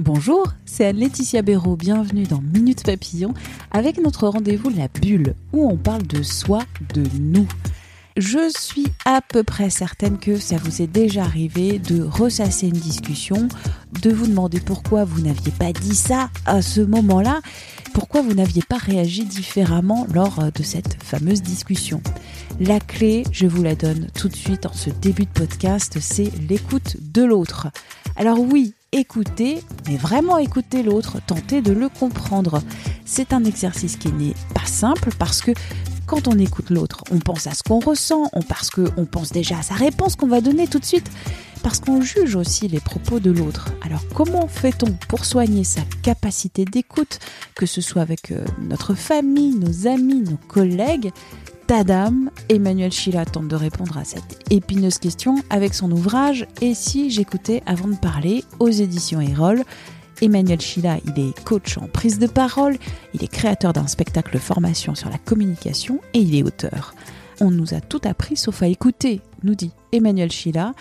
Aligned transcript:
Bonjour, 0.00 0.52
c'est 0.66 0.84
Anne-Laetitia 0.84 1.40
Béraud. 1.40 1.76
Bienvenue 1.76 2.24
dans 2.24 2.42
Minute 2.42 2.84
Papillon 2.84 3.32
avec 3.70 3.96
notre 3.98 4.28
rendez-vous 4.28 4.68
La 4.68 4.88
Bulle 4.88 5.34
où 5.54 5.66
on 5.66 5.78
parle 5.78 6.06
de 6.06 6.22
soi, 6.22 6.64
de 6.94 7.04
nous. 7.18 7.48
Je 8.18 8.52
suis 8.58 8.86
à 9.06 9.22
peu 9.22 9.42
près 9.42 9.70
certaine 9.70 10.18
que 10.18 10.36
ça 10.36 10.56
vous 10.58 10.82
est 10.82 10.86
déjà 10.86 11.22
arrivé 11.22 11.78
de 11.78 12.02
ressasser 12.02 12.66
une 12.66 12.74
discussion, 12.74 13.48
de 14.02 14.10
vous 14.10 14.26
demander 14.26 14.60
pourquoi 14.60 15.04
vous 15.04 15.22
n'aviez 15.22 15.52
pas 15.52 15.72
dit 15.72 15.96
ça 15.96 16.28
à 16.44 16.60
ce 16.60 16.82
moment-là, 16.82 17.40
pourquoi 17.94 18.20
vous 18.20 18.34
n'aviez 18.34 18.62
pas 18.68 18.78
réagi 18.78 19.24
différemment 19.24 20.06
lors 20.12 20.52
de 20.52 20.62
cette 20.62 21.02
fameuse 21.02 21.40
discussion. 21.40 22.02
La 22.60 22.80
clé, 22.80 23.24
je 23.32 23.46
vous 23.46 23.62
la 23.62 23.74
donne 23.74 24.08
tout 24.14 24.28
de 24.28 24.36
suite 24.36 24.66
en 24.66 24.72
ce 24.74 24.90
début 24.90 25.24
de 25.24 25.30
podcast, 25.30 25.98
c'est 26.00 26.30
l'écoute 26.48 26.98
de 27.00 27.22
l'autre. 27.22 27.68
Alors 28.16 28.38
oui, 28.40 28.74
écouter, 28.92 29.62
mais 29.88 29.96
vraiment 29.96 30.38
écouter 30.38 30.82
l'autre, 30.82 31.18
tenter 31.26 31.60
de 31.60 31.72
le 31.72 31.88
comprendre. 31.88 32.62
C'est 33.04 33.32
un 33.32 33.44
exercice 33.44 33.96
qui 33.96 34.12
n'est 34.12 34.34
pas 34.54 34.66
simple 34.66 35.10
parce 35.18 35.40
que 35.40 35.52
quand 36.06 36.28
on 36.28 36.38
écoute 36.38 36.70
l'autre, 36.70 37.02
on 37.10 37.18
pense 37.18 37.48
à 37.48 37.52
ce 37.52 37.62
qu'on 37.64 37.80
ressent, 37.80 38.30
on, 38.32 38.42
parce 38.42 38.70
qu'on 38.70 39.04
pense 39.10 39.32
déjà 39.32 39.58
à 39.58 39.62
sa 39.62 39.74
réponse 39.74 40.14
qu'on 40.14 40.28
va 40.28 40.40
donner 40.40 40.68
tout 40.68 40.78
de 40.78 40.84
suite, 40.84 41.10
parce 41.64 41.80
qu'on 41.80 42.00
juge 42.00 42.36
aussi 42.36 42.68
les 42.68 42.78
propos 42.78 43.18
de 43.18 43.32
l'autre. 43.32 43.68
Alors 43.82 44.02
comment 44.14 44.46
fait-on 44.46 44.92
pour 45.08 45.24
soigner 45.24 45.64
sa 45.64 45.80
capacité 46.02 46.64
d'écoute, 46.64 47.18
que 47.56 47.66
ce 47.66 47.80
soit 47.80 48.02
avec 48.02 48.30
euh, 48.30 48.44
notre 48.60 48.94
famille, 48.94 49.56
nos 49.56 49.88
amis, 49.88 50.20
nos 50.20 50.38
collègues? 50.48 51.10
Tadam, 51.66 52.30
Emmanuel 52.48 52.92
Schilla 52.92 53.24
tente 53.24 53.48
de 53.48 53.56
répondre 53.56 53.98
à 53.98 54.04
cette 54.04 54.38
épineuse 54.52 54.98
question 54.98 55.34
avec 55.50 55.74
son 55.74 55.90
ouvrage 55.90 56.46
Et 56.60 56.74
si 56.74 57.10
j'écoutais 57.10 57.60
avant 57.66 57.88
de 57.88 57.96
parler 57.96 58.44
aux 58.60 58.68
éditions 58.68 59.20
Erol? 59.20 59.64
Emmanuel 60.22 60.60
Schilla, 60.60 60.98
il 61.04 61.18
est 61.18 61.44
coach 61.44 61.76
en 61.78 61.88
prise 61.88 62.20
de 62.20 62.28
parole, 62.28 62.76
il 63.14 63.24
est 63.24 63.28
créateur 63.28 63.72
d'un 63.72 63.88
spectacle 63.88 64.38
formation 64.38 64.94
sur 64.94 65.10
la 65.10 65.18
communication 65.18 66.00
et 66.14 66.20
il 66.20 66.36
est 66.36 66.44
auteur. 66.44 66.94
On 67.40 67.50
nous 67.50 67.74
a 67.74 67.80
tout 67.80 68.00
appris 68.04 68.36
sauf 68.36 68.62
à 68.62 68.68
écouter, 68.68 69.20
nous 69.42 69.56
dit 69.56 69.72
Emmanuel 69.90 70.30
Schilla. 70.30 70.72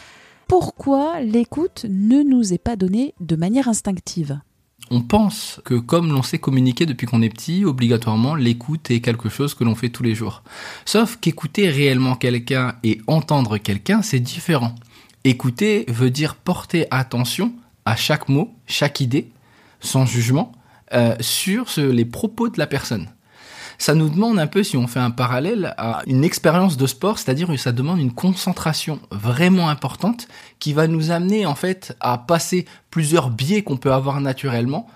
Pourquoi 0.48 1.20
l'écoute 1.22 1.88
ne 1.90 2.22
nous 2.22 2.54
est 2.54 2.60
pas 2.60 2.76
donnée 2.76 3.16
de 3.20 3.36
manière 3.36 3.68
instinctive? 3.68 4.40
On 4.92 5.02
pense 5.02 5.62
que 5.66 5.76
comme 5.76 6.12
l'on 6.12 6.22
sait 6.22 6.38
communiquer 6.38 6.86
depuis 6.86 7.08
qu'on 7.08 7.22
est 7.22 7.30
petit, 7.30 7.66
obligatoirement, 7.66 8.36
l'écoute 8.36 8.92
est 8.92 9.02
quelque 9.02 9.30
chose 9.30 9.56
que 9.56 9.64
l'on 9.64 9.76
fait 9.76 9.90
tous 9.90 10.04
les 10.04 10.16
jours. 10.16 10.44
Sauf 10.86 11.18
qu'écouter 11.18 11.70
réellement 11.70 12.16
quelqu'un 12.16 12.76
et 12.84 13.02
entendre 13.08 13.58
quelqu'un, 13.58 14.02
c'est 14.02 14.20
différent. 14.20 14.76
Écouter 15.24 15.86
veut 15.88 16.12
dire 16.12 16.36
porter 16.36 16.86
attention 16.92 17.54
à 17.86 17.96
chaque 17.96 18.30
mot, 18.30 18.54
chaque 18.68 19.02
idée, 19.02 19.30
sans 19.80 20.06
jugement, 20.06 20.52
euh, 20.94 21.16
sur 21.20 21.66
les 21.78 22.06
propos 22.06 22.50
de 22.50 22.60
la 22.60 22.68
personne 22.68 23.10
ça 23.78 23.96
nous 23.96 24.10
demande 24.10 24.40
un 24.40 24.48
peu, 24.48 24.64
si 24.64 24.78
on 24.78 24.88
fait 24.88 25.00
un 25.00 25.12
parallèle, 25.12 25.74
à 25.78 26.02
une 26.08 26.24
expérience 26.24 26.78
de 26.78 26.88
sport, 26.88 27.20
c'est-à-dire 27.20 27.48
que 27.48 27.58
ça 27.58 27.72
demande 27.72 28.00
une 28.00 28.14
concentration 28.14 29.00
vraiment 29.12 29.70
importante 29.70 30.28
qui 30.60 30.74
va 30.74 30.88
nous 30.88 31.12
amener 31.12 31.46
en 31.46 31.56
fait 31.56 31.96
à 32.00 32.18
passer 32.18 32.66
plusieurs 32.90 33.30
biais 33.30 33.64
qu'on 33.64 33.78
peut 33.78 33.94
avoir 33.94 34.22
naturellement 34.22 34.88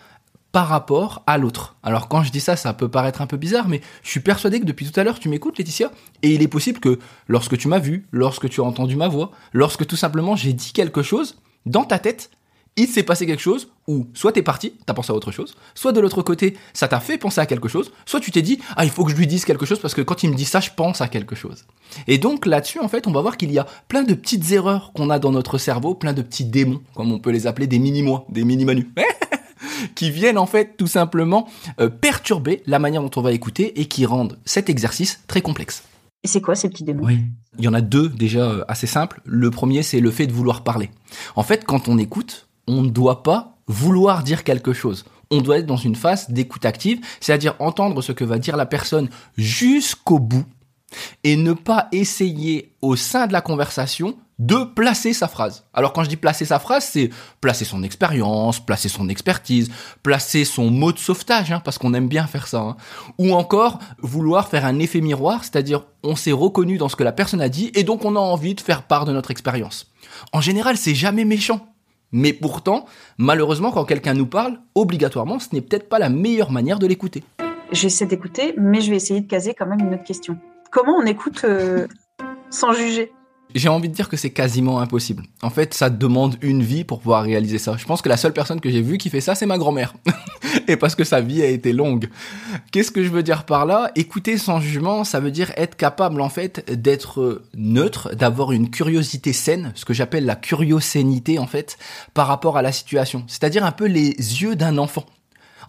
par 0.51 0.67
rapport 0.67 1.21
à 1.27 1.37
l'autre. 1.37 1.75
Alors 1.83 2.07
quand 2.07 2.23
je 2.23 2.31
dis 2.31 2.39
ça, 2.39 2.55
ça 2.55 2.73
peut 2.73 2.89
paraître 2.89 3.21
un 3.21 3.27
peu 3.27 3.37
bizarre, 3.37 3.67
mais 3.67 3.81
je 4.03 4.09
suis 4.09 4.19
persuadé 4.19 4.59
que 4.59 4.65
depuis 4.65 4.89
tout 4.89 4.99
à 4.99 5.03
l'heure, 5.03 5.19
tu 5.19 5.29
m'écoutes, 5.29 5.57
Laetitia, 5.57 5.91
et 6.23 6.33
il 6.33 6.41
est 6.41 6.47
possible 6.47 6.79
que 6.79 6.99
lorsque 7.27 7.57
tu 7.57 7.67
m'as 7.67 7.79
vu, 7.79 8.07
lorsque 8.11 8.49
tu 8.49 8.61
as 8.61 8.63
entendu 8.63 8.95
ma 8.95 9.07
voix, 9.07 9.31
lorsque 9.53 9.85
tout 9.85 9.95
simplement 9.95 10.35
j'ai 10.35 10.53
dit 10.53 10.73
quelque 10.73 11.03
chose, 11.03 11.37
dans 11.65 11.83
ta 11.83 11.99
tête, 11.99 12.31
il 12.75 12.87
s'est 12.87 13.03
passé 13.03 13.25
quelque 13.25 13.41
chose 13.41 13.69
où 13.87 14.07
soit 14.13 14.31
t'es 14.31 14.41
parti, 14.41 14.73
t'as 14.85 14.93
pensé 14.93 15.11
à 15.11 15.15
autre 15.15 15.31
chose, 15.31 15.55
soit 15.75 15.91
de 15.91 15.99
l'autre 15.99 16.21
côté, 16.21 16.55
ça 16.73 16.87
t'a 16.87 16.99
fait 16.99 17.17
penser 17.17 17.41
à 17.41 17.45
quelque 17.45 17.67
chose, 17.67 17.91
soit 18.05 18.19
tu 18.19 18.31
t'es 18.31 18.41
dit, 18.41 18.59
ah, 18.75 18.85
il 18.85 18.91
faut 18.91 19.03
que 19.03 19.11
je 19.11 19.17
lui 19.17 19.27
dise 19.27 19.45
quelque 19.45 19.65
chose 19.65 19.79
parce 19.79 19.93
que 19.93 20.01
quand 20.01 20.23
il 20.23 20.29
me 20.29 20.35
dit 20.35 20.45
ça, 20.45 20.59
je 20.59 20.69
pense 20.75 21.01
à 21.01 21.07
quelque 21.07 21.35
chose. 21.35 21.65
Et 22.07 22.17
donc 22.17 22.45
là-dessus, 22.45 22.79
en 22.79 22.87
fait, 22.87 23.07
on 23.07 23.11
va 23.11 23.21
voir 23.21 23.37
qu'il 23.37 23.51
y 23.51 23.59
a 23.59 23.65
plein 23.87 24.03
de 24.03 24.13
petites 24.13 24.51
erreurs 24.51 24.93
qu'on 24.93 25.09
a 25.09 25.19
dans 25.19 25.31
notre 25.31 25.57
cerveau, 25.57 25.95
plein 25.95 26.13
de 26.13 26.21
petits 26.21 26.45
démons, 26.45 26.81
comme 26.95 27.11
on 27.11 27.19
peut 27.19 27.31
les 27.31 27.47
appeler, 27.47 27.67
des 27.67 27.79
mini-moi, 27.79 28.25
des 28.29 28.43
mini-manus. 28.43 28.85
qui 29.95 30.11
viennent 30.11 30.37
en 30.37 30.45
fait 30.45 30.75
tout 30.77 30.87
simplement 30.87 31.47
euh, 31.79 31.89
perturber 31.89 32.63
la 32.65 32.79
manière 32.79 33.01
dont 33.01 33.11
on 33.15 33.21
va 33.21 33.31
écouter 33.31 33.79
et 33.79 33.85
qui 33.85 34.05
rendent 34.05 34.37
cet 34.45 34.69
exercice 34.69 35.23
très 35.27 35.41
complexe. 35.41 35.83
Et 36.23 36.27
c'est 36.27 36.41
quoi 36.41 36.55
ces 36.55 36.69
petits 36.69 36.83
démons? 36.83 37.05
Oui. 37.05 37.19
Il 37.57 37.65
y 37.65 37.67
en 37.67 37.73
a 37.73 37.81
deux 37.81 38.09
déjà 38.09 38.51
euh, 38.51 38.65
assez 38.67 38.87
simples. 38.87 39.21
Le 39.25 39.49
premier, 39.51 39.83
c'est 39.83 40.01
le 40.01 40.11
fait 40.11 40.27
de 40.27 40.33
vouloir 40.33 40.63
parler. 40.63 40.89
En 41.35 41.43
fait, 41.43 41.63
quand 41.65 41.87
on 41.87 41.97
écoute, 41.97 42.48
on 42.69 42.83
ne 42.83 42.89
doit 42.89 43.23
pas 43.23 43.57
vouloir 43.67 44.23
dire 44.23 44.43
quelque 44.43 44.73
chose. 44.73 45.05
On 45.31 45.41
doit 45.41 45.57
être 45.57 45.65
dans 45.65 45.75
une 45.75 45.95
phase 45.95 46.29
d'écoute 46.29 46.65
active, 46.65 46.99
c'est-à-dire 47.19 47.55
entendre 47.59 48.01
ce 48.01 48.11
que 48.11 48.23
va 48.23 48.37
dire 48.37 48.57
la 48.57 48.65
personne 48.65 49.09
jusqu'au 49.37 50.19
bout 50.19 50.45
et 51.23 51.35
ne 51.35 51.53
pas 51.53 51.87
essayer 51.91 52.73
au 52.81 52.95
sein 52.95 53.27
de 53.27 53.33
la 53.33 53.41
conversation 53.41 54.15
de 54.39 54.63
placer 54.63 55.13
sa 55.13 55.27
phrase. 55.27 55.65
Alors 55.73 55.91
quand 55.91 56.03
je 56.03 56.09
dis 56.09 56.15
placer 56.15 56.45
sa 56.45 56.59
phrase, 56.59 56.85
c'est 56.85 57.09
placer 57.41 57.65
son 57.65 57.83
expérience, 57.83 58.63
placer 58.65 58.87
son 58.87 59.09
expertise, 59.09 59.69
placer 60.01 60.45
son 60.45 60.71
mot 60.71 60.93
de 60.93 60.97
sauvetage, 60.97 61.51
hein, 61.51 61.61
parce 61.63 61.77
qu'on 61.77 61.93
aime 61.93 62.07
bien 62.07 62.25
faire 62.25 62.47
ça. 62.47 62.59
Hein. 62.59 62.77
Ou 63.17 63.33
encore 63.33 63.79
vouloir 64.01 64.47
faire 64.47 64.65
un 64.65 64.79
effet 64.79 65.01
miroir, 65.01 65.43
c'est-à-dire 65.43 65.83
on 66.03 66.15
s'est 66.15 66.31
reconnu 66.31 66.77
dans 66.77 66.87
ce 66.87 66.95
que 66.95 67.03
la 67.03 67.11
personne 67.11 67.41
a 67.41 67.49
dit 67.49 67.69
et 67.75 67.83
donc 67.83 68.05
on 68.05 68.15
a 68.15 68.19
envie 68.19 68.55
de 68.55 68.61
faire 68.61 68.83
part 68.83 69.05
de 69.05 69.11
notre 69.11 69.31
expérience. 69.31 69.91
En 70.31 70.41
général, 70.41 70.77
c'est 70.77 70.95
jamais 70.95 71.25
méchant. 71.25 71.68
Mais 72.11 72.33
pourtant, 72.33 72.85
malheureusement, 73.17 73.71
quand 73.71 73.85
quelqu'un 73.85 74.13
nous 74.13 74.25
parle, 74.25 74.59
obligatoirement, 74.75 75.39
ce 75.39 75.49
n'est 75.53 75.61
peut-être 75.61 75.89
pas 75.89 75.99
la 75.99 76.09
meilleure 76.09 76.51
manière 76.51 76.79
de 76.79 76.87
l'écouter. 76.87 77.23
J'essaie 77.71 78.05
d'écouter, 78.05 78.53
mais 78.57 78.81
je 78.81 78.89
vais 78.89 78.95
essayer 78.95 79.21
de 79.21 79.27
caser 79.27 79.53
quand 79.53 79.67
même 79.67 79.79
une 79.79 79.93
autre 79.93 80.03
question. 80.03 80.37
Comment 80.71 80.97
on 80.97 81.05
écoute 81.05 81.41
euh, 81.43 81.87
sans 82.49 82.73
juger? 82.73 83.11
J'ai 83.55 83.69
envie 83.69 83.89
de 83.89 83.93
dire 83.93 84.09
que 84.09 84.17
c'est 84.17 84.29
quasiment 84.29 84.79
impossible. 84.79 85.23
En 85.41 85.49
fait, 85.49 85.73
ça 85.73 85.89
demande 85.89 86.37
une 86.41 86.61
vie 86.61 86.83
pour 86.83 86.99
pouvoir 86.99 87.23
réaliser 87.23 87.57
ça. 87.57 87.75
Je 87.77 87.85
pense 87.85 88.01
que 88.01 88.09
la 88.09 88.17
seule 88.17 88.33
personne 88.33 88.61
que 88.61 88.69
j'ai 88.69 88.81
vue 88.81 88.97
qui 88.97 89.09
fait 89.09 89.21
ça, 89.21 89.35
c'est 89.35 89.45
ma 89.45 89.57
grand-mère. 89.57 89.93
Et 90.67 90.77
parce 90.77 90.95
que 90.95 91.03
sa 91.03 91.21
vie 91.21 91.41
a 91.41 91.47
été 91.47 91.73
longue. 91.73 92.09
Qu'est-ce 92.71 92.91
que 92.91 93.03
je 93.03 93.09
veux 93.09 93.23
dire 93.23 93.45
par 93.45 93.65
là? 93.65 93.91
Écouter 93.95 94.37
sans 94.37 94.59
jugement, 94.59 95.03
ça 95.03 95.19
veut 95.19 95.31
dire 95.31 95.51
être 95.57 95.75
capable, 95.75 96.21
en 96.21 96.29
fait, 96.29 96.71
d'être 96.71 97.43
neutre, 97.55 98.15
d'avoir 98.15 98.51
une 98.51 98.69
curiosité 98.69 99.33
saine, 99.33 99.71
ce 99.75 99.85
que 99.85 99.93
j'appelle 99.93 100.25
la 100.25 100.35
curiosénité, 100.35 101.39
en 101.39 101.47
fait, 101.47 101.77
par 102.13 102.27
rapport 102.27 102.57
à 102.57 102.61
la 102.61 102.71
situation. 102.71 103.23
C'est-à-dire 103.27 103.65
un 103.65 103.71
peu 103.71 103.85
les 103.85 104.09
yeux 104.09 104.55
d'un 104.55 104.77
enfant. 104.77 105.05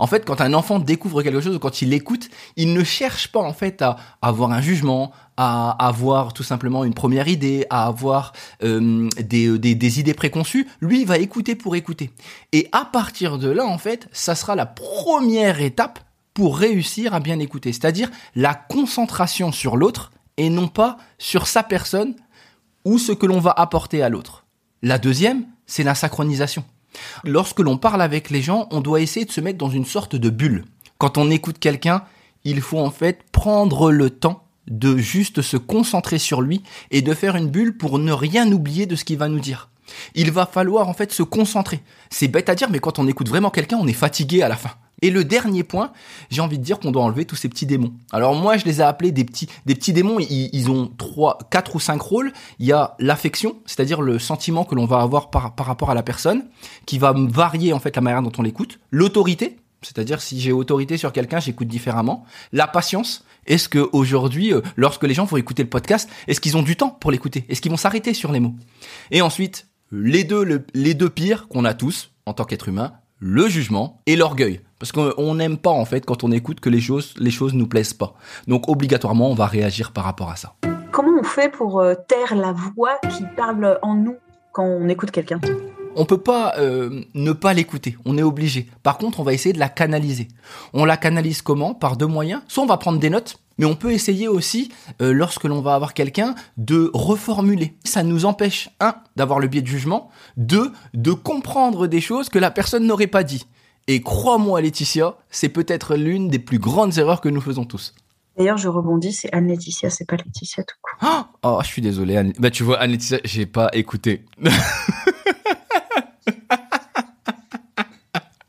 En 0.01 0.07
fait, 0.07 0.25
quand 0.25 0.41
un 0.41 0.55
enfant 0.55 0.79
découvre 0.79 1.23
quelque 1.23 1.43
chose, 1.43 1.59
quand 1.61 1.83
il 1.83 1.93
écoute, 1.93 2.31
il 2.57 2.73
ne 2.73 2.83
cherche 2.83 3.29
pas 3.29 3.41
en 3.41 3.53
fait 3.53 3.83
à 3.83 3.97
avoir 4.23 4.51
un 4.51 4.63
jugement, 4.63 5.13
à 5.37 5.73
avoir 5.87 6.33
tout 6.33 6.43
simplement 6.43 6.85
une 6.85 6.95
première 6.95 7.29
idée, 7.29 7.67
à 7.69 7.87
avoir 7.87 8.33
euh, 8.65 9.11
des, 9.19 9.59
des, 9.59 9.75
des, 9.75 10.01
idées 10.01 10.15
préconçues. 10.15 10.67
Lui, 10.81 11.03
il 11.03 11.07
va 11.07 11.19
écouter 11.19 11.55
pour 11.55 11.77
écouter. 11.77 12.11
Et 12.53 12.69
à 12.73 12.87
partir 12.87 13.37
de 13.37 13.51
là, 13.51 13.67
en 13.67 13.77
fait, 13.77 14.09
ça 14.11 14.35
sera 14.35 14.55
la 14.57 14.65
première 14.65 15.61
étape 15.61 15.99
pour 16.33 16.57
réussir 16.57 17.13
à 17.13 17.21
bien 17.21 17.39
écouter. 17.39 17.71
C'est-à-dire 17.71 18.11
la 18.35 18.55
concentration 18.55 19.53
sur 19.53 19.77
l'autre 19.77 20.13
et 20.39 20.49
non 20.49 20.69
pas 20.69 20.97
sur 21.19 21.47
sa 21.47 21.63
personne 21.63 22.15
ou 22.87 22.99
ce 22.99 23.13
que 23.13 23.27
l'on 23.27 23.41
va 23.41 23.51
apporter 23.51 24.03
à 24.03 24.09
l'autre. 24.09 24.47
La 24.81 24.97
deuxième, 24.97 25.45
c'est 25.67 25.85
la 25.85 25.95
synchronisation. 25.95 26.65
Lorsque 27.25 27.61
l'on 27.61 27.79
parle 27.79 28.03
avec 28.03 28.31
les 28.31 28.43
gens, 28.43 28.69
on 28.71 28.81
doit 28.81 29.01
essayer 29.01 29.27
de 29.27 29.33
se 29.33 29.41
mettre 29.41 29.59
dans 29.59 29.71
une 29.71 29.85
sorte 29.85 30.17
de 30.17 30.31
bulle. 30.31 30.65
Quand 30.99 31.19
on 31.19 31.31
écoute 31.31 31.59
quelqu'un, 31.59 32.05
il 32.45 32.61
faut 32.61 32.79
en 32.79 32.91
fait 32.91 33.25
prendre 33.33 33.91
le 33.91 34.11
temps 34.11 34.45
de 34.69 34.97
juste 34.97 35.43
se 35.43 35.57
concentrer 35.57 36.19
sur 36.19 36.43
lui 36.43 36.63
et 36.91 37.03
de 37.03 37.15
faire 37.15 37.37
une 37.37 37.49
bulle 37.49 37.77
pour 37.77 37.99
ne 37.99 38.13
rien 38.13 38.51
oublier 38.53 38.87
de 38.87 38.97
ce 38.97 39.05
qu'il 39.05 39.19
va 39.19 39.29
nous 39.29 39.41
dire. 39.41 39.69
Il 40.15 40.31
va 40.31 40.47
falloir 40.47 40.89
en 40.89 40.93
fait 40.93 41.13
se 41.13 41.23
concentrer. 41.23 41.81
C'est 42.11 42.29
bête 42.29 42.49
à 42.49 42.55
dire, 42.55 42.71
mais 42.71 42.79
quand 42.79 42.99
on 42.99 43.09
écoute 43.09 43.29
vraiment 43.29 43.51
quelqu'un, 43.51 43.79
on 43.79 43.87
est 43.87 43.93
fatigué 43.93 44.43
à 44.43 44.49
la 44.49 44.57
fin. 44.57 44.71
Et 45.03 45.11
le 45.11 45.25
dernier 45.25 45.65
point, 45.65 45.93
j'ai 46.31 46.41
envie 46.41 46.59
de 46.59 46.65
dire 46.65 46.79
qu'on 46.79 46.91
doit 46.91 47.03
enlever 47.03 47.25
tous 47.25 47.37
ces 47.37 47.49
petits 47.49 47.67
démons. 47.67 47.93
Alors 48.13 48.35
moi, 48.35 48.57
je 48.57 48.65
les 48.65 48.81
ai 48.81 48.83
appelés 48.85 49.13
des 49.13 49.25
petits, 49.25 49.49
des 49.67 49.75
petits 49.75 49.93
démons. 49.93 50.19
Ils, 50.21 50.71
ont 50.71 50.91
trois, 50.99 51.39
quatre 51.51 51.77
ou 51.77 51.81
cinq 51.81 52.01
rôles. 52.01 52.33
Il 52.59 52.67
y 52.67 52.73
a 52.73 52.95
l'affection, 52.99 53.57
c'est-à-dire 53.67 54.03
le 54.03 54.19
sentiment 54.19 54.65
que 54.65 54.75
l'on 54.75 54.87
va 54.87 55.01
avoir 55.01 55.31
par, 55.31 55.55
rapport 55.57 55.91
à 55.91 55.95
la 55.95 56.03
personne, 56.03 56.45
qui 56.87 56.99
va 56.99 57.15
varier 57.17 57.73
en 57.73 57.79
fait 57.79 57.97
la 57.97 58.03
manière 58.03 58.23
dont 58.23 58.33
on 58.39 58.43
l'écoute. 58.43 58.79
L'autorité, 58.91 59.57
c'est-à-dire 59.83 60.21
si 60.21 60.41
j'ai 60.41 60.53
autorité 60.53 60.97
sur 60.97 61.13
quelqu'un, 61.13 61.41
j'écoute 61.41 61.69
différemment. 61.69 62.25
La 62.53 62.67
patience. 62.67 63.25
Est-ce 63.47 63.71
que 63.71 63.89
aujourd'hui, 63.93 64.53
euh, 64.53 64.61
lorsque 64.77 65.05
les 65.05 65.15
gens 65.15 65.25
vont 65.25 65.39
écouter 65.39 65.63
le 65.63 65.69
podcast, 65.71 66.09
est-ce 66.29 66.41
qu'ils 66.43 66.59
ont 66.59 66.63
du 66.63 66.77
temps 66.77 66.91
pour 66.91 67.11
l'écouter? 67.11 67.47
Est-ce 67.49 67.63
qu'ils 67.63 67.71
vont 67.71 67.79
s'arrêter 67.79 68.13
sur 68.13 68.33
les 68.33 68.39
mots? 68.41 68.55
Et 69.11 69.23
ensuite, 69.23 69.67
les 69.91 70.25
deux, 70.25 70.45
le- 70.45 70.67
les 70.75 70.93
deux 70.93 71.09
pires 71.09 71.49
qu'on 71.49 71.65
a 71.65 71.73
tous 71.73 72.11
en 72.27 72.35
tant 72.35 72.45
qu'être 72.45 72.69
humain, 72.69 72.93
le 73.21 73.49
jugement 73.49 74.01
et 74.07 74.17
l'orgueil. 74.17 74.61
Parce 74.79 74.93
qu'on 74.93 75.35
n'aime 75.35 75.59
pas 75.59 75.71
en 75.71 75.85
fait 75.85 76.05
quand 76.07 76.25
on 76.25 76.33
écoute 76.33 76.59
que 76.59 76.71
les 76.71 76.81
choses, 76.81 77.15
les 77.19 77.31
choses 77.31 77.55
nous 77.55 77.67
plaisent 77.67 77.93
pas. 77.93 78.15
Donc 78.49 78.69
obligatoirement, 78.69 79.31
on 79.31 79.35
va 79.35 79.47
réagir 79.47 79.93
par 79.93 80.05
rapport 80.05 80.31
à 80.31 80.37
ça. 80.37 80.55
Comment 80.91 81.21
on 81.21 81.23
fait 81.23 81.51
pour 81.51 81.81
euh, 81.81 81.95
taire 82.09 82.35
la 82.35 82.53
voix 82.53 82.99
qui 83.11 83.25
parle 83.37 83.79
en 83.83 83.95
nous 83.95 84.17
quand 84.53 84.65
on 84.65 84.89
écoute 84.89 85.11
quelqu'un? 85.11 85.39
On 85.97 86.07
peut 86.07 86.19
pas 86.19 86.55
euh, 86.59 87.03
ne 87.15 87.33
pas 87.33 87.53
l'écouter, 87.53 87.97
on 88.05 88.17
est 88.17 88.23
obligé. 88.23 88.69
Par 88.83 88.97
contre, 88.97 89.21
on 89.21 89.23
va 89.23 89.35
essayer 89.35 89.53
de 89.53 89.59
la 89.59 89.69
canaliser. 89.69 90.29
On 90.73 90.85
la 90.85 90.97
canalise 90.97 91.43
comment? 91.43 91.75
Par 91.75 91.97
deux 91.97 92.07
moyens. 92.07 92.43
Soit 92.49 92.63
on 92.63 92.67
va 92.67 92.77
prendre 92.77 93.01
des 93.01 93.11
notes, 93.11 93.39
mais 93.61 93.67
on 93.67 93.77
peut 93.77 93.93
essayer 93.93 94.27
aussi, 94.27 94.73
euh, 95.03 95.13
lorsque 95.13 95.45
l'on 95.45 95.61
va 95.61 95.75
avoir 95.75 95.93
quelqu'un, 95.93 96.35
de 96.57 96.91
reformuler. 96.95 97.77
Ça 97.85 98.03
nous 98.03 98.25
empêche, 98.25 98.71
un, 98.81 98.95
d'avoir 99.17 99.39
le 99.39 99.49
biais 99.49 99.61
de 99.61 99.67
jugement, 99.67 100.09
deux, 100.39 100.73
de 100.95 101.13
comprendre 101.13 101.87
des 101.87 102.01
choses 102.01 102.31
que 102.31 102.39
la 102.39 102.51
personne 102.51 102.87
n'aurait 102.87 103.07
pas 103.07 103.23
dit. 103.23 103.47
Et 103.87 104.01
crois-moi, 104.01 104.63
Laetitia, 104.63 105.19
c'est 105.29 105.51
peut-être 105.51 105.97
l'une 105.97 106.31
des 106.31 106.39
plus 106.39 106.59
grandes 106.59 106.97
erreurs 106.97 107.21
que 107.21 107.29
nous 107.29 107.43
faisons 107.43 107.67
tous. 107.67 107.95
D'ailleurs, 108.39 108.57
je 108.57 108.69
rebondis, 108.69 109.13
c'est 109.13 109.31
Anne-Laetitia, 109.31 109.91
c'est 109.91 110.07
pas 110.07 110.17
Laetitia 110.17 110.65
tout 110.65 110.77
court. 110.81 110.99
Oh, 111.03 111.25
oh, 111.43 111.59
je 111.63 111.67
suis 111.67 111.83
désolé, 111.83 112.17
Anne. 112.17 112.33
Bah, 112.39 112.51
tu 112.51 112.63
vois, 112.63 112.79
Anne-Laetitia, 112.79 113.19
j'ai 113.25 113.45
pas 113.45 113.69
écouté. 113.75 114.25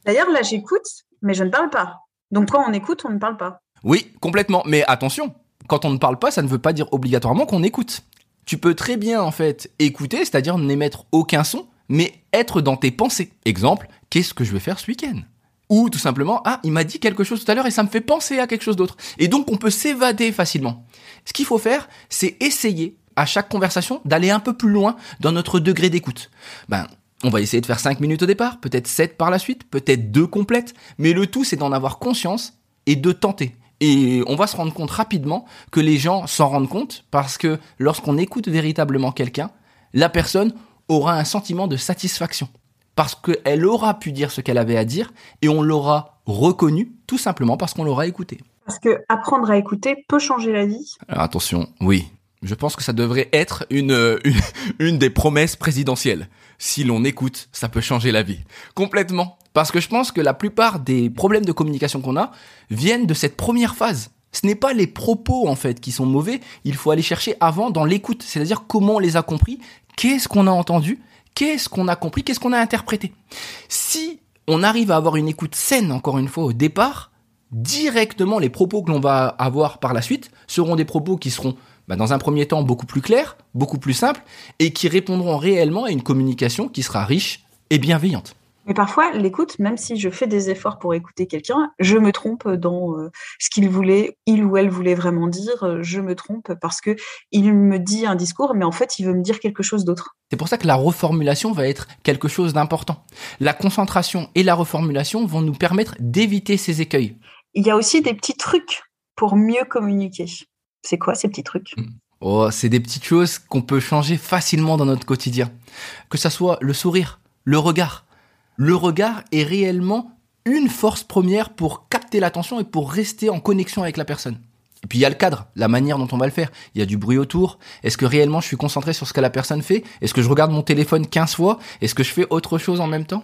D'ailleurs, 0.05 0.29
là, 0.29 0.41
j'écoute, 0.41 0.87
mais 1.21 1.33
je 1.33 1.43
ne 1.43 1.49
parle 1.49 1.69
pas. 1.69 1.97
Donc, 2.31 2.49
quand 2.49 2.63
on 2.65 2.71
écoute, 2.71 3.03
on 3.03 3.09
ne 3.09 3.19
parle 3.19 3.35
pas. 3.35 3.59
Oui, 3.83 4.11
complètement. 4.19 4.63
Mais 4.65 4.83
attention, 4.87 5.33
quand 5.67 5.85
on 5.85 5.89
ne 5.89 5.97
parle 5.97 6.19
pas, 6.19 6.31
ça 6.31 6.41
ne 6.41 6.47
veut 6.47 6.59
pas 6.59 6.73
dire 6.73 6.87
obligatoirement 6.91 7.45
qu'on 7.45 7.63
écoute. 7.63 8.01
Tu 8.45 8.57
peux 8.57 8.75
très 8.75 8.97
bien, 8.97 9.21
en 9.21 9.31
fait, 9.31 9.71
écouter, 9.79 10.19
c'est-à-dire 10.19 10.57
n'émettre 10.57 11.05
aucun 11.11 11.43
son, 11.43 11.67
mais 11.89 12.13
être 12.33 12.61
dans 12.61 12.77
tes 12.77 12.91
pensées. 12.91 13.31
Exemple, 13.45 13.87
qu'est-ce 14.09 14.33
que 14.33 14.43
je 14.43 14.51
vais 14.51 14.59
faire 14.59 14.79
ce 14.79 14.87
week-end? 14.87 15.21
Ou 15.69 15.89
tout 15.89 15.99
simplement, 15.99 16.41
ah, 16.45 16.59
il 16.63 16.71
m'a 16.71 16.83
dit 16.83 16.99
quelque 16.99 17.23
chose 17.23 17.45
tout 17.45 17.51
à 17.51 17.55
l'heure 17.55 17.65
et 17.65 17.71
ça 17.71 17.83
me 17.83 17.87
fait 17.87 18.01
penser 18.01 18.39
à 18.39 18.47
quelque 18.47 18.63
chose 18.63 18.75
d'autre. 18.75 18.97
Et 19.19 19.27
donc, 19.27 19.49
on 19.51 19.57
peut 19.57 19.69
s'évader 19.69 20.31
facilement. 20.31 20.85
Ce 21.25 21.33
qu'il 21.33 21.45
faut 21.45 21.57
faire, 21.57 21.87
c'est 22.09 22.35
essayer, 22.41 22.97
à 23.15 23.25
chaque 23.25 23.47
conversation, 23.47 24.01
d'aller 24.03 24.31
un 24.31 24.39
peu 24.39 24.53
plus 24.53 24.69
loin 24.69 24.97
dans 25.21 25.31
notre 25.31 25.59
degré 25.59 25.89
d'écoute. 25.89 26.29
Ben, 26.67 26.87
on 27.23 27.29
va 27.29 27.41
essayer 27.41 27.61
de 27.61 27.65
faire 27.65 27.79
5 27.79 27.99
minutes 27.99 28.23
au 28.23 28.25
départ, 28.25 28.59
peut-être 28.59 28.87
7 28.87 29.15
par 29.17 29.29
la 29.29 29.39
suite, 29.39 29.63
peut-être 29.69 30.11
2 30.11 30.27
complètes, 30.27 30.73
mais 30.97 31.13
le 31.13 31.27
tout 31.27 31.43
c'est 31.43 31.55
d'en 31.55 31.71
avoir 31.71 31.99
conscience 31.99 32.57
et 32.85 32.95
de 32.95 33.11
tenter. 33.11 33.55
Et 33.81 34.23
on 34.27 34.35
va 34.35 34.47
se 34.47 34.55
rendre 34.55 34.73
compte 34.73 34.91
rapidement 34.91 35.45
que 35.71 35.79
les 35.79 35.97
gens 35.97 36.27
s'en 36.27 36.47
rendent 36.47 36.69
compte 36.69 37.03
parce 37.09 37.37
que 37.37 37.59
lorsqu'on 37.79 38.17
écoute 38.17 38.47
véritablement 38.47 39.11
quelqu'un, 39.11 39.49
la 39.93 40.07
personne 40.07 40.53
aura 40.87 41.15
un 41.15 41.25
sentiment 41.25 41.67
de 41.67 41.77
satisfaction. 41.77 42.47
Parce 42.95 43.15
qu'elle 43.15 43.65
aura 43.65 43.95
pu 43.97 44.11
dire 44.11 44.31
ce 44.31 44.39
qu'elle 44.39 44.59
avait 44.59 44.77
à 44.77 44.85
dire 44.85 45.11
et 45.41 45.49
on 45.49 45.63
l'aura 45.63 46.21
reconnu 46.25 46.91
tout 47.07 47.17
simplement 47.17 47.57
parce 47.57 47.73
qu'on 47.73 47.83
l'aura 47.83 48.05
écouté. 48.05 48.39
Parce 48.65 48.77
que 48.77 49.03
apprendre 49.09 49.49
à 49.49 49.57
écouter 49.57 50.05
peut 50.07 50.19
changer 50.19 50.51
la 50.51 50.65
vie. 50.65 50.95
Alors 51.07 51.23
attention, 51.23 51.67
oui, 51.79 52.07
je 52.41 52.55
pense 52.55 52.75
que 52.75 52.83
ça 52.83 52.93
devrait 52.93 53.29
être 53.33 53.65
une, 53.69 53.91
euh, 53.91 54.19
une, 54.23 54.39
une 54.79 54.97
des 54.97 55.09
promesses 55.09 55.55
présidentielles. 55.55 56.29
Si 56.57 56.83
l'on 56.83 57.03
écoute, 57.03 57.49
ça 57.51 57.69
peut 57.69 57.81
changer 57.81 58.11
la 58.11 58.23
vie. 58.23 58.39
Complètement. 58.75 59.37
Parce 59.53 59.71
que 59.71 59.79
je 59.79 59.89
pense 59.89 60.11
que 60.11 60.21
la 60.21 60.33
plupart 60.33 60.79
des 60.79 61.09
problèmes 61.09 61.45
de 61.45 61.51
communication 61.51 62.01
qu'on 62.01 62.17
a 62.17 62.31
viennent 62.69 63.05
de 63.05 63.13
cette 63.13 63.35
première 63.35 63.75
phase. 63.75 64.11
Ce 64.31 64.45
n'est 64.45 64.55
pas 64.55 64.73
les 64.73 64.87
propos 64.87 65.47
en 65.47 65.55
fait 65.55 65.81
qui 65.81 65.91
sont 65.91 66.05
mauvais, 66.05 66.39
il 66.63 66.75
faut 66.75 66.91
aller 66.91 67.01
chercher 67.01 67.35
avant 67.41 67.69
dans 67.69 67.83
l'écoute, 67.83 68.23
c'est-à-dire 68.23 68.65
comment 68.65 68.95
on 68.95 68.99
les 68.99 69.17
a 69.17 69.23
compris, 69.23 69.59
qu'est-ce 69.97 70.29
qu'on 70.29 70.47
a 70.47 70.51
entendu, 70.51 71.01
qu'est-ce 71.35 71.67
qu'on 71.67 71.89
a 71.89 71.97
compris, 71.97 72.23
qu'est-ce 72.23 72.39
qu'on 72.39 72.53
a 72.53 72.59
interprété. 72.59 73.11
Si 73.67 74.21
on 74.47 74.63
arrive 74.63 74.91
à 74.91 74.95
avoir 74.95 75.17
une 75.17 75.27
écoute 75.27 75.55
saine 75.55 75.91
encore 75.91 76.17
une 76.17 76.29
fois 76.29 76.45
au 76.45 76.53
départ, 76.53 77.11
directement 77.51 78.39
les 78.39 78.49
propos 78.49 78.81
que 78.83 78.91
l'on 78.91 79.01
va 79.01 79.27
avoir 79.27 79.79
par 79.79 79.93
la 79.93 80.01
suite 80.01 80.31
seront 80.47 80.77
des 80.77 80.85
propos 80.85 81.17
qui 81.17 81.29
seront 81.29 81.57
bah, 81.91 81.97
dans 81.97 82.13
un 82.13 82.19
premier 82.19 82.45
temps 82.45 82.63
beaucoup 82.63 82.85
plus 82.85 83.01
clairs, 83.01 83.35
beaucoup 83.53 83.77
plus 83.77 83.91
simples 83.91 84.21
et 84.59 84.71
qui 84.71 84.87
répondront 84.87 85.35
réellement 85.35 85.83
à 85.83 85.91
une 85.91 86.01
communication 86.01 86.69
qui 86.69 86.83
sera 86.83 87.03
riche 87.03 87.43
et 87.69 87.79
bienveillante. 87.79 88.33
Mais 88.65 88.73
parfois, 88.73 89.11
l'écoute, 89.11 89.59
même 89.59 89.75
si 89.75 89.97
je 89.97 90.09
fais 90.09 90.25
des 90.25 90.49
efforts 90.49 90.79
pour 90.79 90.93
écouter 90.93 91.27
quelqu'un, 91.27 91.73
je 91.79 91.97
me 91.97 92.13
trompe 92.13 92.47
dans 92.47 92.97
euh, 92.97 93.11
ce 93.39 93.49
qu'il 93.49 93.67
voulait, 93.67 94.17
il 94.25 94.45
ou 94.45 94.55
elle 94.55 94.69
voulait 94.69 94.95
vraiment 94.95 95.27
dire. 95.27 95.63
euh, 95.63 95.79
Je 95.83 95.99
me 95.99 96.15
trompe 96.15 96.53
parce 96.61 96.79
que 96.79 96.95
il 97.33 97.53
me 97.53 97.77
dit 97.77 98.05
un 98.05 98.15
discours, 98.15 98.55
mais 98.55 98.63
en 98.63 98.71
fait, 98.71 98.97
il 98.97 99.05
veut 99.05 99.13
me 99.13 99.21
dire 99.21 99.41
quelque 99.41 99.61
chose 99.61 99.83
d'autre. 99.83 100.15
C'est 100.29 100.37
pour 100.37 100.47
ça 100.47 100.57
que 100.57 100.67
la 100.67 100.75
reformulation 100.75 101.51
va 101.51 101.67
être 101.67 101.89
quelque 102.03 102.29
chose 102.29 102.53
d'important. 102.53 103.03
La 103.41 103.51
concentration 103.51 104.29
et 104.35 104.43
la 104.43 104.55
reformulation 104.55 105.25
vont 105.25 105.41
nous 105.41 105.55
permettre 105.55 105.95
d'éviter 105.99 106.55
ces 106.55 106.79
écueils. 106.79 107.17
Il 107.53 107.67
y 107.67 107.69
a 107.69 107.75
aussi 107.75 108.01
des 108.01 108.13
petits 108.13 108.37
trucs 108.37 108.81
pour 109.17 109.35
mieux 109.35 109.65
communiquer. 109.69 110.27
C'est 110.81 110.97
quoi 110.97 111.15
ces 111.15 111.27
petits 111.27 111.43
trucs? 111.43 111.75
Oh, 112.21 112.49
c'est 112.51 112.69
des 112.69 112.79
petites 112.79 113.03
choses 113.03 113.39
qu'on 113.39 113.61
peut 113.61 113.79
changer 113.79 114.17
facilement 114.17 114.77
dans 114.77 114.85
notre 114.85 115.05
quotidien. 115.05 115.51
Que 116.09 116.17
ça 116.17 116.29
soit 116.29 116.57
le 116.61 116.73
sourire, 116.73 117.19
le 117.43 117.57
regard. 117.57 118.05
Le 118.57 118.75
regard 118.75 119.23
est 119.31 119.43
réellement 119.43 120.11
une 120.45 120.69
force 120.69 121.03
première 121.03 121.53
pour 121.53 121.87
capter 121.87 122.19
l'attention 122.19 122.59
et 122.59 122.63
pour 122.63 122.91
rester 122.91 123.29
en 123.29 123.39
connexion 123.39 123.81
avec 123.81 123.97
la 123.97 124.05
personne. 124.05 124.39
Et 124.83 124.87
puis 124.87 124.97
il 124.97 125.01
y 125.01 125.05
a 125.05 125.09
le 125.09 125.15
cadre, 125.15 125.47
la 125.55 125.67
manière 125.67 125.97
dont 125.97 126.07
on 126.11 126.17
va 126.17 126.25
le 126.25 126.31
faire. 126.31 126.51
Il 126.73 126.79
y 126.79 126.81
a 126.81 126.85
du 126.85 126.97
bruit 126.97 127.17
autour. 127.17 127.59
Est-ce 127.83 127.97
que 127.97 128.05
réellement 128.05 128.41
je 128.41 128.47
suis 128.47 128.57
concentré 128.57 128.93
sur 128.93 129.07
ce 129.07 129.13
que 129.13 129.21
la 129.21 129.29
personne 129.29 129.61
fait? 129.61 129.83
Est-ce 130.01 130.13
que 130.13 130.21
je 130.21 130.29
regarde 130.29 130.51
mon 130.51 130.63
téléphone 130.63 131.05
15 131.05 131.35
fois? 131.35 131.59
Est-ce 131.81 131.93
que 131.93 132.03
je 132.03 132.11
fais 132.11 132.25
autre 132.29 132.57
chose 132.57 132.81
en 132.81 132.87
même 132.87 133.05
temps? 133.05 133.23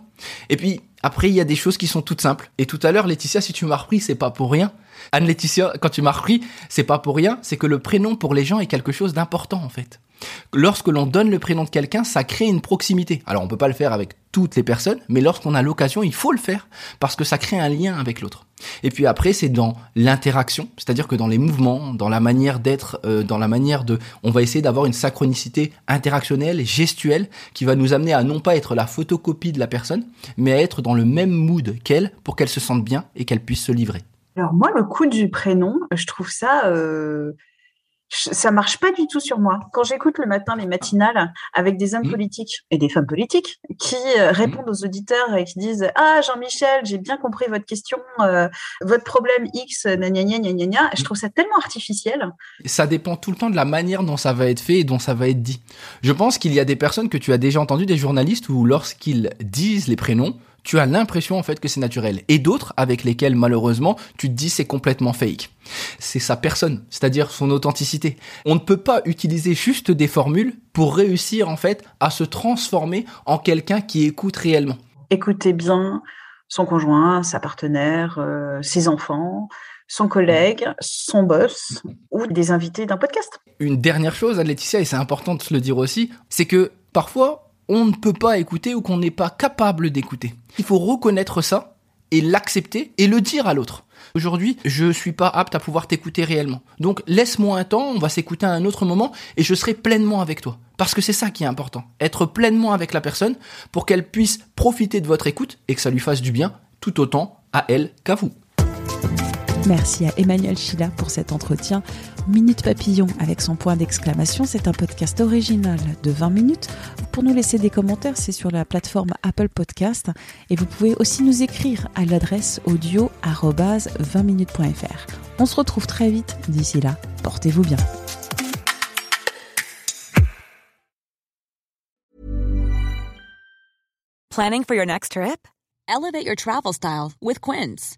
Et 0.49 0.57
puis 0.57 0.81
après 1.01 1.29
il 1.29 1.35
y 1.35 1.41
a 1.41 1.45
des 1.45 1.55
choses 1.55 1.77
qui 1.77 1.87
sont 1.87 2.01
toutes 2.01 2.21
simples. 2.21 2.51
Et 2.57 2.65
tout 2.65 2.79
à 2.83 2.91
l'heure 2.91 3.07
Laetitia, 3.07 3.41
si 3.41 3.53
tu 3.53 3.65
m'as 3.65 3.77
repris, 3.77 3.99
c'est 3.99 4.15
pas 4.15 4.29
pour 4.29 4.51
rien. 4.51 4.71
Anne 5.11 5.25
Laetitia, 5.25 5.73
quand 5.81 5.89
tu 5.89 6.01
m'as 6.01 6.11
repris, 6.11 6.41
c'est 6.69 6.83
pas 6.83 6.99
pour 6.99 7.15
rien, 7.15 7.39
c'est 7.41 7.57
que 7.57 7.67
le 7.67 7.79
prénom 7.79 8.15
pour 8.15 8.33
les 8.33 8.45
gens 8.45 8.59
est 8.59 8.67
quelque 8.67 8.91
chose 8.91 9.13
d'important 9.13 9.63
en 9.63 9.69
fait. 9.69 9.99
Lorsque 10.53 10.87
l'on 10.87 11.05
donne 11.05 11.29
le 11.29 11.39
prénom 11.39 11.63
de 11.63 11.69
quelqu'un, 11.69 12.03
ça 12.03 12.23
crée 12.23 12.45
une 12.45 12.61
proximité. 12.61 13.21
Alors 13.25 13.43
on 13.43 13.47
peut 13.47 13.57
pas 13.57 13.67
le 13.67 13.73
faire 13.73 13.93
avec 13.93 14.15
toutes 14.31 14.55
les 14.55 14.63
personnes, 14.63 14.99
mais 15.09 15.21
lorsqu'on 15.21 15.55
a 15.55 15.61
l'occasion, 15.61 16.03
il 16.03 16.13
faut 16.13 16.31
le 16.31 16.37
faire 16.37 16.67
parce 16.99 17.15
que 17.15 17.23
ça 17.23 17.37
crée 17.37 17.59
un 17.59 17.69
lien 17.69 17.97
avec 17.97 18.21
l'autre. 18.21 18.45
Et 18.83 18.89
puis 18.89 19.05
après, 19.05 19.33
c'est 19.33 19.49
dans 19.49 19.75
l'interaction, 19.95 20.69
c'est-à-dire 20.77 21.07
que 21.07 21.15
dans 21.15 21.27
les 21.27 21.37
mouvements, 21.37 21.93
dans 21.93 22.09
la 22.09 22.19
manière 22.19 22.59
d'être, 22.59 22.99
euh, 23.05 23.23
dans 23.23 23.37
la 23.37 23.47
manière 23.47 23.83
de, 23.83 23.99
on 24.23 24.31
va 24.31 24.41
essayer 24.41 24.61
d'avoir 24.61 24.85
une 24.85 24.93
synchronicité 24.93 25.73
interactionnelle, 25.87 26.65
gestuelle, 26.65 27.29
qui 27.53 27.65
va 27.65 27.75
nous 27.75 27.93
amener 27.93 28.13
à 28.13 28.23
non 28.23 28.39
pas 28.39 28.55
être 28.55 28.75
la 28.75 28.87
photocopie 28.87 29.51
de 29.51 29.59
la 29.59 29.67
personne, 29.67 30.05
mais 30.37 30.53
à 30.53 30.61
être 30.61 30.81
dans 30.81 30.93
le 30.93 31.05
même 31.05 31.31
mood 31.31 31.77
qu'elle 31.83 32.11
pour 32.23 32.35
qu'elle 32.35 32.49
se 32.49 32.59
sente 32.59 32.83
bien 32.83 33.05
et 33.15 33.25
qu'elle 33.25 33.41
puisse 33.41 33.63
se 33.63 33.71
livrer. 33.71 34.01
Alors 34.35 34.53
moi, 34.53 34.71
le 34.75 34.83
coup 34.83 35.07
du 35.07 35.29
prénom, 35.29 35.79
je 35.91 36.05
trouve 36.05 36.29
ça, 36.29 36.67
euh, 36.67 37.33
ça 38.09 38.51
marche 38.51 38.77
pas 38.79 38.91
du 38.91 39.05
tout 39.07 39.19
sur 39.19 39.37
moi. 39.39 39.59
Quand 39.73 39.83
j'écoute 39.83 40.17
le 40.17 40.25
matin 40.25 40.55
les 40.55 40.65
matinales 40.65 41.33
avec 41.53 41.77
des 41.77 41.93
hommes 41.93 42.03
Mhm. 42.03 42.11
politiques 42.11 42.61
et 42.71 42.77
des 42.77 42.89
femmes 42.89 43.05
politiques 43.05 43.59
qui 43.79 43.95
euh, 44.17 44.31
répondent 44.31 44.69
aux 44.69 44.85
auditeurs 44.85 45.35
et 45.35 45.43
qui 45.43 45.59
disent 45.59 45.89
ah 45.95 46.21
Jean-Michel, 46.25 46.81
j'ai 46.85 46.97
bien 46.97 47.17
compris 47.17 47.45
votre 47.49 47.65
question, 47.65 47.97
euh, 48.21 48.47
votre 48.81 49.03
problème 49.03 49.47
X, 49.53 49.85
gna 49.87 50.09
gna 50.09 50.23
gna 50.23 50.39
gna 50.39 50.53
gna 50.53 50.65
gna. 50.67 50.89
Je 50.95 51.03
trouve 51.03 51.17
ça 51.17 51.29
tellement 51.29 51.57
artificiel. 51.57 52.31
ça 52.65 52.87
dépend 52.87 53.15
tout 53.17 53.31
le 53.31 53.37
temps 53.37 53.49
de 53.49 53.55
la 53.55 53.65
manière 53.65 54.03
dont 54.03 54.17
ça 54.17 54.31
va 54.33 54.49
être 54.49 54.59
fait 54.61 54.79
et 54.79 54.83
dont 54.83 54.99
ça 54.99 55.13
va 55.13 55.27
être 55.27 55.41
dit. 55.41 55.61
Je 56.01 56.11
pense 56.13 56.37
qu'il 56.37 56.53
y 56.53 56.59
a 56.59 56.65
des 56.65 56.75
personnes 56.75 57.09
que 57.09 57.17
tu 57.17 57.33
as 57.33 57.37
déjà 57.37 57.59
entendues, 57.59 57.85
des 57.85 57.97
journalistes, 57.97 58.49
où 58.49 58.63
lorsqu'ils 58.65 59.31
disent 59.41 59.87
les 59.87 59.95
prénoms, 59.95 60.37
tu 60.67 60.79
as 60.79 60.85
l'impression 60.85 61.39
en 61.39 61.43
fait 61.43 61.61
que 61.61 61.69
c'est 61.69 61.79
naturel. 61.79 62.23
Et 62.27 62.39
d'autres 62.39 62.73
avec 62.75 63.05
lesquels 63.05 63.37
malheureusement 63.37 63.95
tu 64.17 64.27
te 64.27 64.33
dis 64.33 64.49
c'est 64.49 64.65
complètement 64.65 65.13
fake. 65.13 65.49
C'est 65.97 66.19
sa 66.19 66.35
personne, 66.35 66.83
c'est-à-dire 66.89 67.31
son 67.31 67.51
authenticité. 67.51 68.17
On 68.45 68.55
ne 68.55 68.59
peut 68.59 68.75
pas 68.75 69.01
utiliser 69.05 69.53
juste 69.53 69.91
des 69.91 70.07
formules 70.07 70.55
pour 70.73 70.97
réussir 70.97 71.47
en 71.47 71.55
fait 71.55 71.85
à 72.01 72.09
se 72.09 72.25
transformer 72.25 73.05
en 73.25 73.37
quelqu'un 73.37 73.79
qui 73.79 74.03
écoute 74.03 74.35
réellement. 74.35 74.77
Écoutez 75.09 75.53
bien 75.53 76.01
son 76.49 76.65
conjoint, 76.65 77.23
sa 77.23 77.39
partenaire, 77.39 78.17
euh, 78.19 78.61
ses 78.61 78.89
enfants, 78.89 79.47
son 79.87 80.09
collègue, 80.09 80.67
son 80.81 81.23
boss 81.23 81.81
ou 82.11 82.27
des 82.27 82.51
invités 82.51 82.85
d'un 82.85 82.97
podcast. 82.97 83.39
Une 83.59 83.79
dernière 83.79 84.15
chose, 84.15 84.37
Anne-Laetitia, 84.37 84.81
et 84.81 84.85
c'est 84.85 84.97
important 84.97 85.35
de 85.35 85.41
se 85.41 85.53
le 85.53 85.61
dire 85.61 85.77
aussi, 85.77 86.11
c'est 86.27 86.45
que 86.45 86.73
parfois, 86.91 87.46
on 87.69 87.85
ne 87.85 87.91
peut 87.91 88.13
pas 88.13 88.37
écouter 88.37 88.73
ou 88.75 88.81
qu'on 88.81 88.97
n'est 88.97 89.11
pas 89.11 89.29
capable 89.29 89.89
d'écouter. 89.89 90.33
Il 90.57 90.65
faut 90.65 90.79
reconnaître 90.79 91.41
ça 91.41 91.77
et 92.11 92.21
l'accepter 92.21 92.93
et 92.97 93.07
le 93.07 93.21
dire 93.21 93.47
à 93.47 93.53
l'autre. 93.53 93.83
Aujourd'hui, 94.15 94.57
je 94.63 94.91
suis 94.91 95.11
pas 95.11 95.27
apte 95.27 95.55
à 95.55 95.59
pouvoir 95.59 95.87
t'écouter 95.87 96.23
réellement. 96.23 96.61
Donc 96.79 97.03
laisse-moi 97.07 97.59
un 97.59 97.63
temps, 97.63 97.91
on 97.93 97.99
va 97.99 98.09
s'écouter 98.09 98.45
à 98.45 98.51
un 98.51 98.65
autre 98.65 98.85
moment 98.85 99.11
et 99.35 99.43
je 99.43 99.53
serai 99.53 99.73
pleinement 99.73 100.21
avec 100.21 100.41
toi. 100.41 100.57
Parce 100.77 100.93
que 100.93 101.01
c'est 101.01 101.13
ça 101.13 101.29
qui 101.29 101.43
est 101.43 101.47
important. 101.47 101.83
Être 101.99 102.25
pleinement 102.25 102.71
avec 102.71 102.93
la 102.93 103.01
personne 103.01 103.35
pour 103.71 103.85
qu'elle 103.85 104.07
puisse 104.09 104.39
profiter 104.55 105.01
de 105.01 105.07
votre 105.07 105.27
écoute 105.27 105.59
et 105.67 105.75
que 105.75 105.81
ça 105.81 105.89
lui 105.89 105.99
fasse 105.99 106.21
du 106.21 106.31
bien 106.31 106.53
tout 106.79 106.99
autant 106.99 107.41
à 107.53 107.65
elle 107.67 107.91
qu'à 108.03 108.15
vous. 108.15 108.31
Merci 109.65 110.05
à 110.05 110.11
Emmanuel 110.17 110.57
Chila 110.57 110.89
pour 110.89 111.09
cet 111.09 111.31
entretien. 111.31 111.83
Minute 112.27 112.63
Papillon 112.63 113.07
avec 113.19 113.41
son 113.41 113.55
point 113.55 113.75
d'exclamation, 113.75 114.45
c'est 114.45 114.67
un 114.67 114.71
podcast 114.71 115.19
original 115.19 115.79
de 116.03 116.11
20 116.11 116.29
minutes. 116.29 116.69
Pour 117.11 117.23
nous 117.23 117.33
laisser 117.33 117.57
des 117.57 117.69
commentaires, 117.69 118.15
c'est 118.17 118.31
sur 118.31 118.51
la 118.51 118.63
plateforme 118.65 119.11
Apple 119.23 119.49
Podcast 119.49 120.11
et 120.49 120.55
vous 120.55 120.65
pouvez 120.65 120.95
aussi 120.95 121.23
nous 121.23 121.43
écrire 121.43 121.87
à 121.95 122.05
l'adresse 122.05 122.61
audio 122.65 123.11
20minutes.fr. 123.23 125.07
On 125.39 125.45
se 125.45 125.55
retrouve 125.55 125.87
très 125.87 126.09
vite. 126.09 126.37
D'ici 126.47 126.79
là, 126.79 126.97
portez-vous 127.23 127.63
bien. 127.63 127.77
Planning 134.29 134.63
for 134.63 134.75
your 134.75 134.85
next 134.85 135.13
trip? 135.13 135.47
Elevate 135.89 136.25
your 136.25 136.35
travel 136.35 136.73
style 136.73 137.13
with 137.19 137.41
Quince. 137.41 137.97